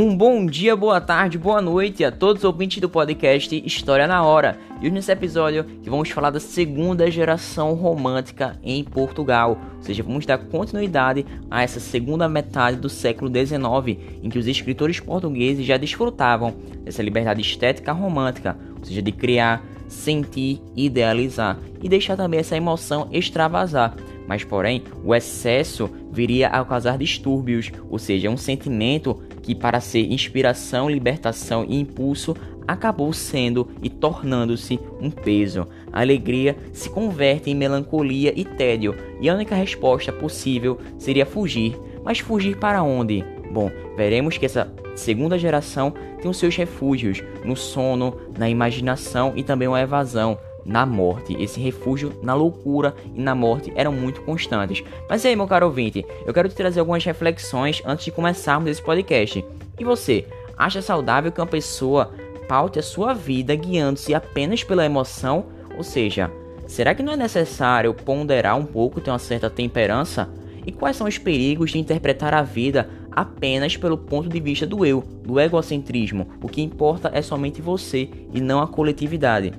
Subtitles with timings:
[0.00, 4.22] Um bom dia, boa tarde, boa noite a todos os ouvintes do podcast História na
[4.22, 4.56] Hora.
[4.76, 9.58] E hoje nesse episódio que vamos falar da segunda geração romântica em Portugal.
[9.76, 14.46] Ou seja, vamos dar continuidade a essa segunda metade do século XIX, em que os
[14.46, 16.54] escritores portugueses já desfrutavam
[16.84, 23.08] dessa liberdade estética romântica, ou seja, de criar, sentir, idealizar e deixar também essa emoção
[23.10, 23.96] extravasar.
[24.28, 30.12] Mas, porém, o excesso viria a causar distúrbios, ou seja, um sentimento que, para ser
[30.12, 32.36] inspiração, libertação e impulso,
[32.66, 35.66] acabou sendo e tornando-se um peso.
[35.90, 41.78] A alegria se converte em melancolia e tédio, e a única resposta possível seria fugir.
[42.04, 43.24] Mas fugir para onde?
[43.50, 49.42] Bom, veremos que essa segunda geração tem os seus refúgios no sono, na imaginação e
[49.42, 51.34] também uma evasão na morte.
[51.42, 54.84] Esse refúgio na loucura e na morte eram muito constantes.
[55.08, 58.82] Mas aí, meu caro ouvinte, eu quero te trazer algumas reflexões antes de começarmos esse
[58.82, 59.44] podcast.
[59.78, 62.12] E você, acha saudável que uma pessoa
[62.46, 65.46] paute a sua vida guiando-se apenas pela emoção?
[65.76, 66.30] Ou seja,
[66.66, 70.28] será que não é necessário ponderar um pouco, ter uma certa temperança?
[70.66, 74.84] E quais são os perigos de interpretar a vida apenas pelo ponto de vista do
[74.84, 76.28] eu, do egocentrismo?
[76.42, 79.54] O que importa é somente você e não a coletividade.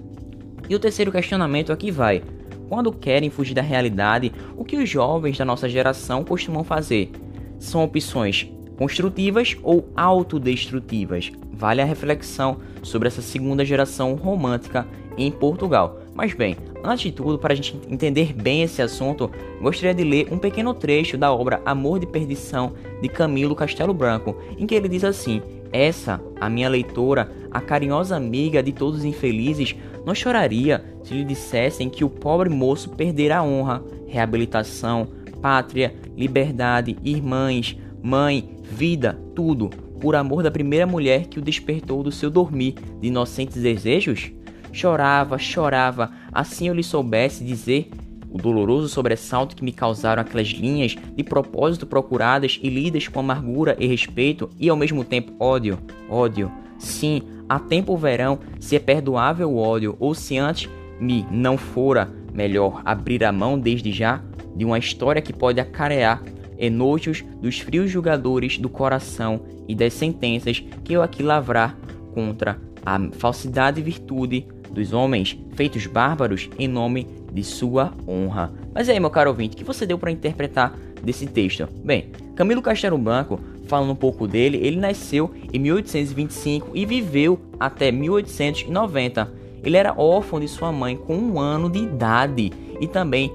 [0.70, 2.22] E o terceiro questionamento aqui vai:
[2.70, 7.12] quando querem fugir da realidade, o que os jovens da nossa geração costumam fazer?
[7.58, 11.32] São opções construtivas ou autodestrutivas?
[11.52, 16.00] Vale a reflexão sobre essa segunda geração romântica em Portugal.
[16.14, 19.30] Mas bem, antes de tudo, para a gente entender bem esse assunto,
[19.62, 24.38] gostaria de ler um pequeno trecho da obra Amor de Perdição de Camilo Castelo Branco,
[24.58, 29.06] em que ele diz assim: Essa, a minha leitora, a carinhosa amiga de todos os
[29.06, 29.76] infelizes,
[30.10, 35.08] não choraria se lhe dissessem que o pobre moço perdera a honra, reabilitação,
[35.40, 39.70] pátria, liberdade, irmãs, mãe, vida, tudo,
[40.02, 44.32] por amor da primeira mulher que o despertou do seu dormir de inocentes desejos?
[44.74, 47.92] Chorava, chorava, assim eu lhe soubesse dizer
[48.32, 53.76] o doloroso sobressalto que me causaram aquelas linhas de propósito procuradas e lidas com amargura
[53.80, 55.78] e respeito e ao mesmo tempo ódio,
[56.10, 56.52] ódio.
[56.80, 62.10] Sim, há tempo verão, se é perdoável o ódio, ou se antes me não fora
[62.32, 64.22] melhor abrir a mão desde já
[64.56, 66.22] de uma história que pode acarear
[66.58, 71.76] enojos dos frios julgadores do coração e das sentenças que eu aqui lavrar
[72.14, 78.52] contra a falsidade e virtude dos homens feitos bárbaros em nome de sua honra.
[78.74, 81.68] Mas aí, meu caro ouvinte, o que você deu para interpretar desse texto?
[81.84, 87.92] Bem, Camilo Castelo Branco falando um pouco dele, ele nasceu em 1825 e viveu até
[87.92, 89.32] 1890.
[89.64, 93.32] Ele era órfão de sua mãe com um ano de idade e também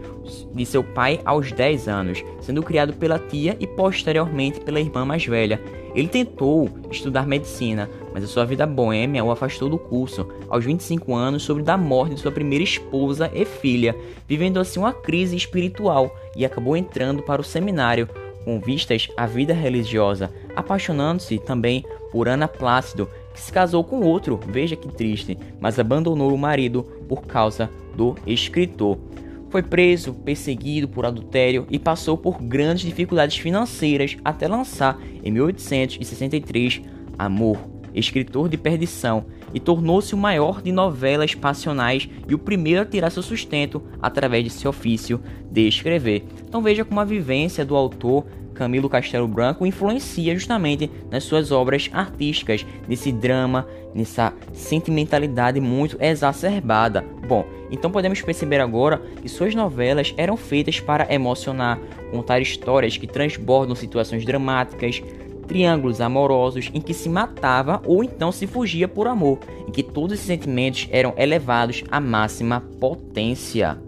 [0.55, 5.25] de seu pai aos 10 anos, sendo criado pela tia e posteriormente pela irmã mais
[5.25, 5.61] velha.
[5.95, 10.27] Ele tentou estudar medicina, mas a sua vida boêmia o afastou do curso.
[10.49, 13.95] Aos 25 anos, soube da morte de sua primeira esposa e filha,
[14.27, 18.09] vivendo assim uma crise espiritual e acabou entrando para o seminário,
[18.45, 24.39] com vistas à vida religiosa, apaixonando-se também por Ana Plácido, que se casou com outro,
[24.47, 28.99] veja que triste, mas abandonou o marido por causa do escritor.
[29.51, 36.83] Foi preso, perseguido por adultério e passou por grandes dificuldades financeiras até lançar, em 1863,
[37.17, 37.59] Amor,
[37.95, 43.11] escritor de perdição, e tornou-se o maior de novelas passionais e o primeiro a tirar
[43.11, 45.21] seu sustento através de seu ofício
[45.51, 46.25] de escrever.
[46.47, 51.91] Então veja como a vivência do autor Camilo Castelo Branco influencia justamente nas suas obras
[51.93, 57.05] artísticas, nesse drama, nessa sentimentalidade muito exacerbada.
[57.27, 61.79] Bom, então podemos perceber agora que suas novelas eram feitas para emocionar,
[62.11, 65.03] contar histórias que transbordam situações dramáticas,
[65.47, 69.39] triângulos amorosos em que se matava ou então se fugia por amor,
[69.69, 73.79] em que todos esses sentimentos eram elevados à máxima potência.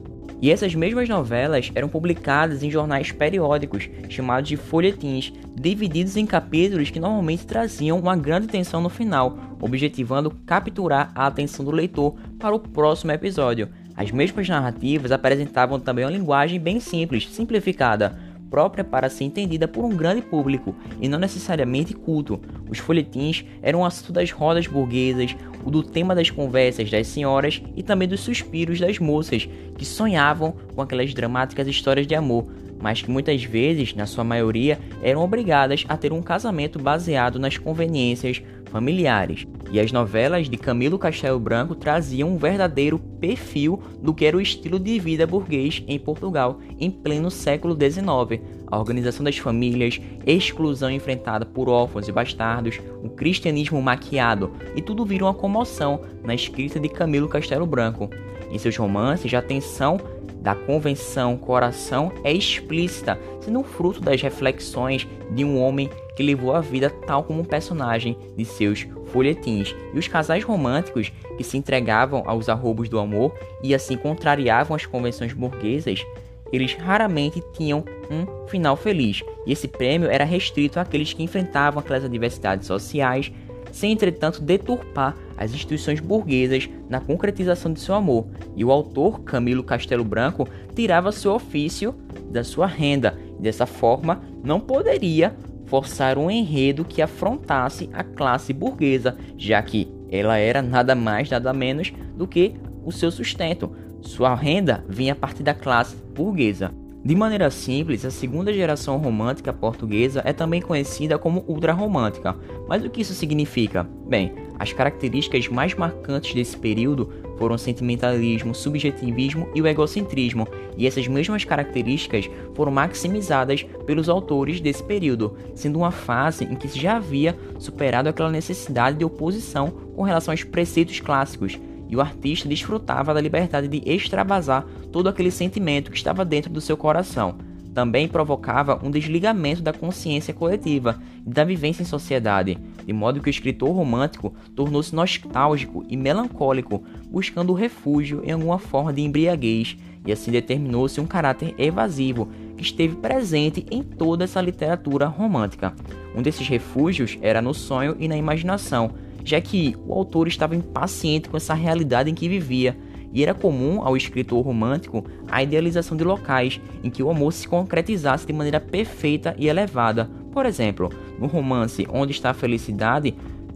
[0.41, 6.91] E essas mesmas novelas eram publicadas em jornais periódicos, chamados de folhetins, divididos em capítulos
[6.91, 12.55] que normalmente traziam uma grande tensão no final, objetivando capturar a atenção do leitor para
[12.55, 13.69] o próximo episódio.
[13.97, 18.19] As mesmas narrativas apresentavam também uma linguagem bem simples, simplificada,
[18.51, 22.41] própria para ser entendida por um grande público e não necessariamente culto.
[22.71, 27.63] Os folhetins eram o assunto das rodas burguesas, o do tema das conversas das senhoras
[27.75, 32.47] e também dos suspiros das moças que sonhavam com aquelas dramáticas histórias de amor,
[32.81, 37.59] mas que muitas vezes, na sua maioria, eram obrigadas a ter um casamento baseado nas
[37.59, 38.43] conveniências
[38.77, 39.47] familiares.
[39.73, 44.41] E as novelas de Camilo Castelo Branco traziam um verdadeiro perfil do que era o
[44.41, 48.43] estilo de vida burguês em Portugal em pleno século XIX.
[48.67, 55.07] A organização das famílias, exclusão enfrentada por órfãos e bastardos, o cristianismo maquiado, e tudo
[55.07, 58.11] vira uma comoção na escrita de Camilo Castelo Branco.
[58.51, 59.99] Em seus romances, a tensão
[60.47, 66.61] da convenção coração é explícita, sendo fruto das reflexões de um homem que levou a
[66.61, 69.75] vida tal como um personagem de seus folhetins.
[69.93, 74.87] E os casais românticos que se entregavam aos arrobos do amor e assim contrariavam as
[74.87, 76.07] convenções burguesas,
[76.53, 79.25] eles raramente tinham um final feliz.
[79.45, 83.33] E esse prêmio era restrito àqueles que enfrentavam aquelas adversidades sociais,
[83.73, 89.63] sem entretanto deturpar as instituições burguesas na concretização de seu amor, e o autor Camilo
[89.63, 91.95] Castelo Branco tirava seu ofício
[92.31, 95.35] da sua renda, dessa forma não poderia
[95.67, 101.53] forçar um enredo que afrontasse a classe burguesa, já que ela era nada mais, nada
[101.53, 102.55] menos do que
[102.85, 103.73] o seu sustento.
[104.01, 106.73] Sua renda vinha a partir da classe burguesa.
[107.07, 112.35] De maneira simples, a segunda geração romântica portuguesa é também conhecida como ultrarromântica.
[112.67, 113.89] Mas o que isso significa?
[114.09, 121.07] Bem, as características mais marcantes desse período foram sentimentalismo, subjetivismo e o egocentrismo, e essas
[121.07, 126.97] mesmas características foram maximizadas pelos autores desse período, sendo uma fase em que se já
[126.97, 131.57] havia superado aquela necessidade de oposição com relação aos preceitos clássicos
[131.89, 136.61] e o artista desfrutava da liberdade de extravasar todo aquele sentimento que estava dentro do
[136.61, 137.37] seu coração.
[137.77, 143.29] Também provocava um desligamento da consciência coletiva e da vivência em sociedade, de modo que
[143.29, 150.13] o escritor romântico tornou-se nostálgico e melancólico, buscando refúgio em alguma forma de embriaguez, e
[150.13, 155.75] assim determinou-se um caráter evasivo que esteve presente em toda essa literatura romântica.
[156.15, 158.93] Um desses refúgios era no sonho e na imaginação,
[159.27, 162.79] já que o autor estava impaciente com essa realidade em que vivia,
[163.13, 167.49] e era comum ao escritor romântico a idealização de locais em que o amor se
[167.49, 170.09] concretizasse de maneira perfeita e elevada.
[170.33, 173.15] Por exemplo, no romance Onde está a Felicidade,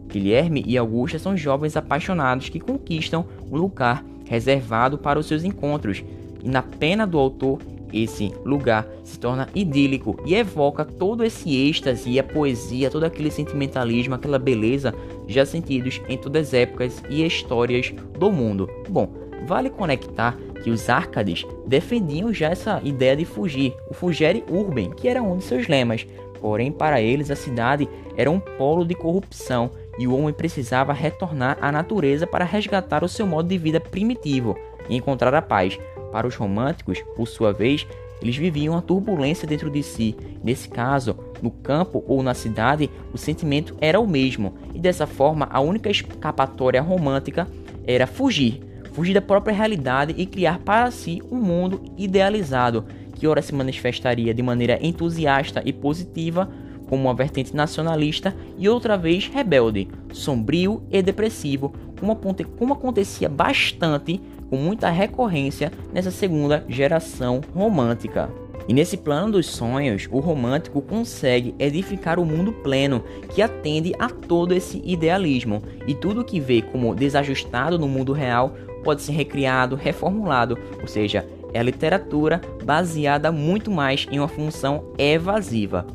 [0.09, 6.03] Guilherme e Augusta são jovens apaixonados que conquistam um lugar reservado para os seus encontros,
[6.43, 7.61] e na pena do autor
[7.93, 13.31] esse lugar se torna idílico e evoca todo esse êxtase e a poesia, todo aquele
[13.31, 14.95] sentimentalismo, aquela beleza
[15.27, 18.69] já sentidos em todas as épocas e histórias do mundo.
[18.89, 19.13] Bom,
[19.47, 25.09] vale conectar que os Árcades defendiam já essa ideia de fugir, o fugere urbem, que
[25.09, 26.07] era um de seus lemas.
[26.41, 31.59] Porém, para eles, a cidade era um polo de corrupção e o homem precisava retornar
[31.61, 34.57] à natureza para resgatar o seu modo de vida primitivo
[34.89, 35.79] e encontrar a paz.
[36.13, 37.87] Para os românticos, por sua vez,
[38.23, 40.17] eles viviam a turbulência dentro de si.
[40.43, 45.49] Nesse caso, no campo ou na cidade, o sentimento era o mesmo, e dessa forma
[45.51, 47.49] a única escapatória romântica
[47.87, 48.61] era fugir,
[48.93, 52.85] fugir da própria realidade e criar para si um mundo idealizado,
[53.15, 56.51] que ora se manifestaria de maneira entusiasta e positiva,
[56.89, 62.19] como uma vertente nacionalista, e outra vez rebelde, sombrio e depressivo, como,
[62.59, 68.29] como acontecia bastante com muita recorrência nessa segunda geração romântica.
[68.69, 73.03] E nesse plano dos sonhos, o romântico consegue edificar o mundo pleno
[73.35, 78.55] que atende a todo esse idealismo, e tudo que vê como desajustado no mundo real
[78.85, 85.87] pode ser recriado, reformulado, ou seja, é literatura baseada muito mais em uma função evasiva.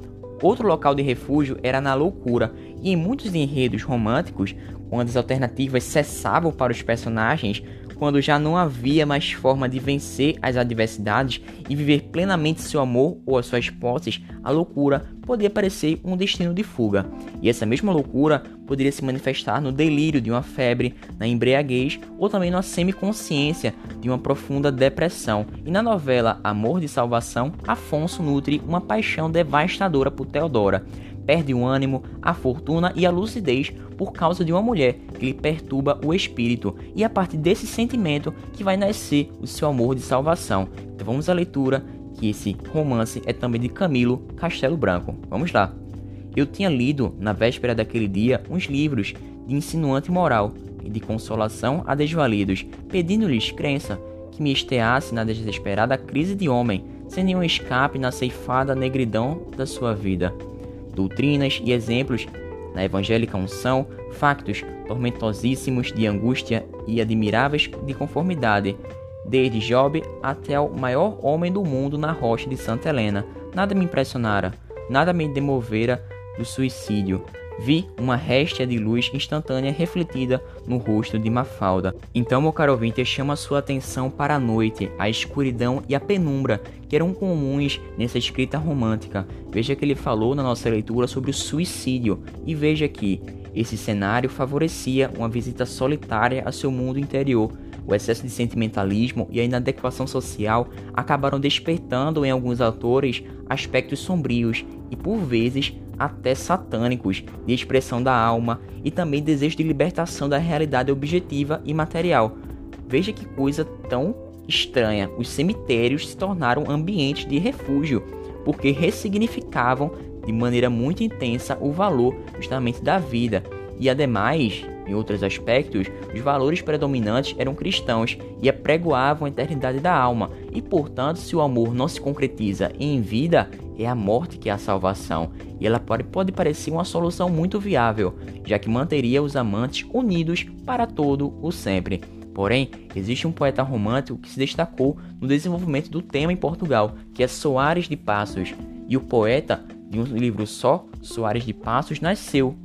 [0.41, 4.53] Outro local de refúgio era na loucura, e em muitos enredos românticos,
[4.89, 7.63] quando as alternativas cessavam para os personagens,
[7.96, 13.18] quando já não havia mais forma de vencer as adversidades e viver plenamente seu amor
[13.25, 17.06] ou as suas posses, a loucura poderia parecer um destino de fuga.
[17.42, 22.30] E essa mesma loucura poderia se manifestar no delírio de uma febre, na embriaguez ou
[22.30, 25.46] também na semiconsciência de uma profunda depressão.
[25.66, 30.86] E na novela Amor de Salvação, Afonso nutre uma paixão devastadora por Teodora
[31.25, 35.34] perde o ânimo, a fortuna e a lucidez por causa de uma mulher que lhe
[35.34, 39.96] perturba o espírito, e é a partir desse sentimento que vai nascer o seu amor
[39.96, 40.67] de salvação.
[40.94, 45.15] Então vamos à leitura, que esse romance é também de Camilo Castelo Branco.
[45.29, 45.74] Vamos lá.
[46.36, 49.13] Eu tinha lido, na véspera daquele dia, uns livros
[49.48, 50.53] de insinuante moral
[50.84, 54.00] e de consolação a desvalidos, pedindo-lhes crença
[54.32, 59.65] que me esteasse na desesperada crise de homem, sem nenhum escape na ceifada negridão da
[59.65, 60.34] sua vida
[60.96, 62.25] doutrinas e exemplos
[62.74, 68.75] na evangélica unção, factos tormentosíssimos de angústia e admiráveis de conformidade,
[69.25, 73.25] desde Job até o maior homem do mundo na rocha de Santa Helena.
[73.54, 74.54] Nada me impressionara,
[74.90, 76.04] nada me demovera
[76.38, 77.24] do suicídio,
[77.60, 81.96] vi uma réstia de luz instantânea refletida no rosto de Mafalda.
[82.14, 86.62] Então, meu caro ouvinte, chama sua atenção para a noite, a escuridão e a penumbra
[86.88, 89.28] que eram comuns nessa escrita romântica.
[89.50, 93.22] Veja que ele falou na nossa leitura sobre o suicídio e veja que
[93.56, 97.52] esse cenário favorecia uma visita solitária a seu mundo interior.
[97.88, 104.66] O excesso de sentimentalismo e a inadequação social acabaram despertando em alguns autores aspectos sombrios
[104.90, 110.38] e, por vezes, até satânicos de expressão da alma e também desejo de libertação da
[110.38, 112.38] realidade objetiva e material.
[112.88, 114.16] Veja que coisa tão
[114.48, 115.10] estranha.
[115.18, 118.04] Os cemitérios se tornaram ambientes de refúgio
[118.44, 119.92] porque ressignificavam
[120.25, 123.44] de maneira muito intensa o valor justamente da vida.
[123.80, 129.94] E ademais, em outros aspectos, os valores predominantes eram cristãos e apregoavam a eternidade da
[129.94, 134.50] alma, e portanto, se o amor não se concretiza em vida, é a morte que
[134.50, 138.15] é a salvação, e ela pode, pode parecer uma solução muito viável,
[138.46, 142.01] já que manteria os amantes unidos para todo o sempre.
[142.34, 147.24] Porém, existe um poeta romântico que se destacou no desenvolvimento do tema em Portugal, que
[147.24, 148.53] é Soares de Passos,
[148.88, 152.55] e o poeta, de um livro só, Soares de Passos, nasceu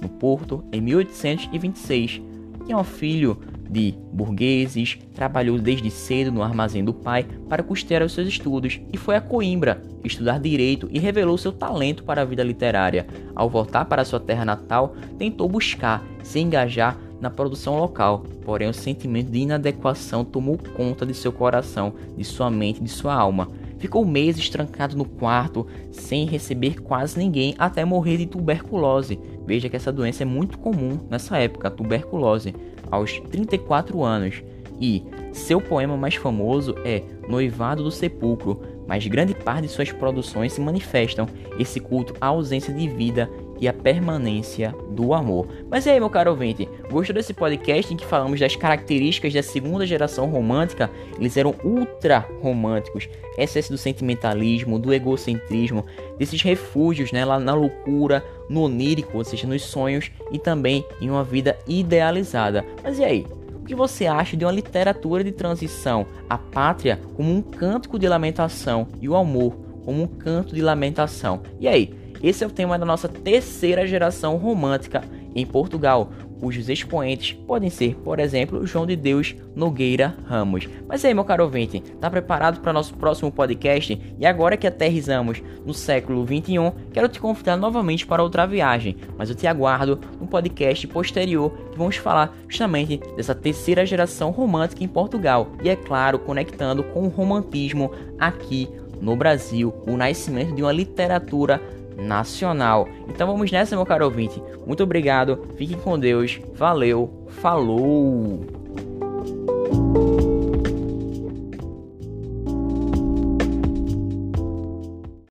[0.00, 2.22] no Porto em 1826,
[2.64, 3.38] que é um filho
[3.70, 8.96] de burgueses, trabalhou desde cedo no armazém do pai para custear os seus estudos e
[8.96, 13.06] foi a Coimbra estudar direito e revelou seu talento para a vida literária.
[13.34, 18.74] Ao voltar para sua terra natal, tentou buscar se engajar na produção local, porém o
[18.74, 23.48] sentimento de inadequação tomou conta de seu coração, de sua mente, de sua alma.
[23.78, 29.18] Ficou meses trancado no quarto, sem receber quase ninguém, até morrer de tuberculose.
[29.46, 32.54] Veja que essa doença é muito comum nessa época, tuberculose
[32.90, 34.42] aos 34 anos,
[34.80, 40.52] e seu poema mais famoso é Noivado do Sepulcro, mas grande parte de suas produções
[40.52, 41.28] se manifestam
[41.58, 43.30] esse culto à ausência de vida
[43.60, 45.46] e a permanência do amor.
[45.70, 49.42] Mas e aí, meu caro ouvinte, gostou desse podcast em que falamos das características da
[49.42, 50.90] segunda geração romântica?
[51.18, 55.84] Eles eram ultra românticos, excesso do sentimentalismo, do egocentrismo,
[56.18, 61.10] desses refúgios, né, lá na loucura, no onírico, ou seja, nos sonhos e também em
[61.10, 62.64] uma vida idealizada.
[62.82, 63.26] Mas e aí?
[63.54, 68.08] O que você acha de uma literatura de transição, a pátria como um cântico de
[68.08, 69.52] lamentação e o amor
[69.84, 71.42] como um canto de lamentação?
[71.60, 71.99] E aí?
[72.22, 75.02] Esse é o tema da nossa terceira geração romântica
[75.34, 76.10] em Portugal,
[76.40, 80.68] cujos expoentes podem ser, por exemplo, João de Deus Nogueira Ramos.
[80.88, 84.00] Mas aí, meu caro ouvinte, tá preparado para nosso próximo podcast?
[84.18, 89.28] E agora que aterrizamos no século 21, quero te convidar novamente para outra viagem, mas
[89.28, 94.88] eu te aguardo no podcast posterior que vamos falar justamente dessa terceira geração romântica em
[94.88, 98.68] Portugal e é claro, conectando com o romantismo aqui
[99.00, 101.60] no Brasil, o nascimento de uma literatura
[102.00, 102.88] nacional.
[103.08, 104.42] Então vamos nessa, meu caro ouvinte.
[104.66, 108.59] Muito obrigado, fiquem com Deus, valeu, falou!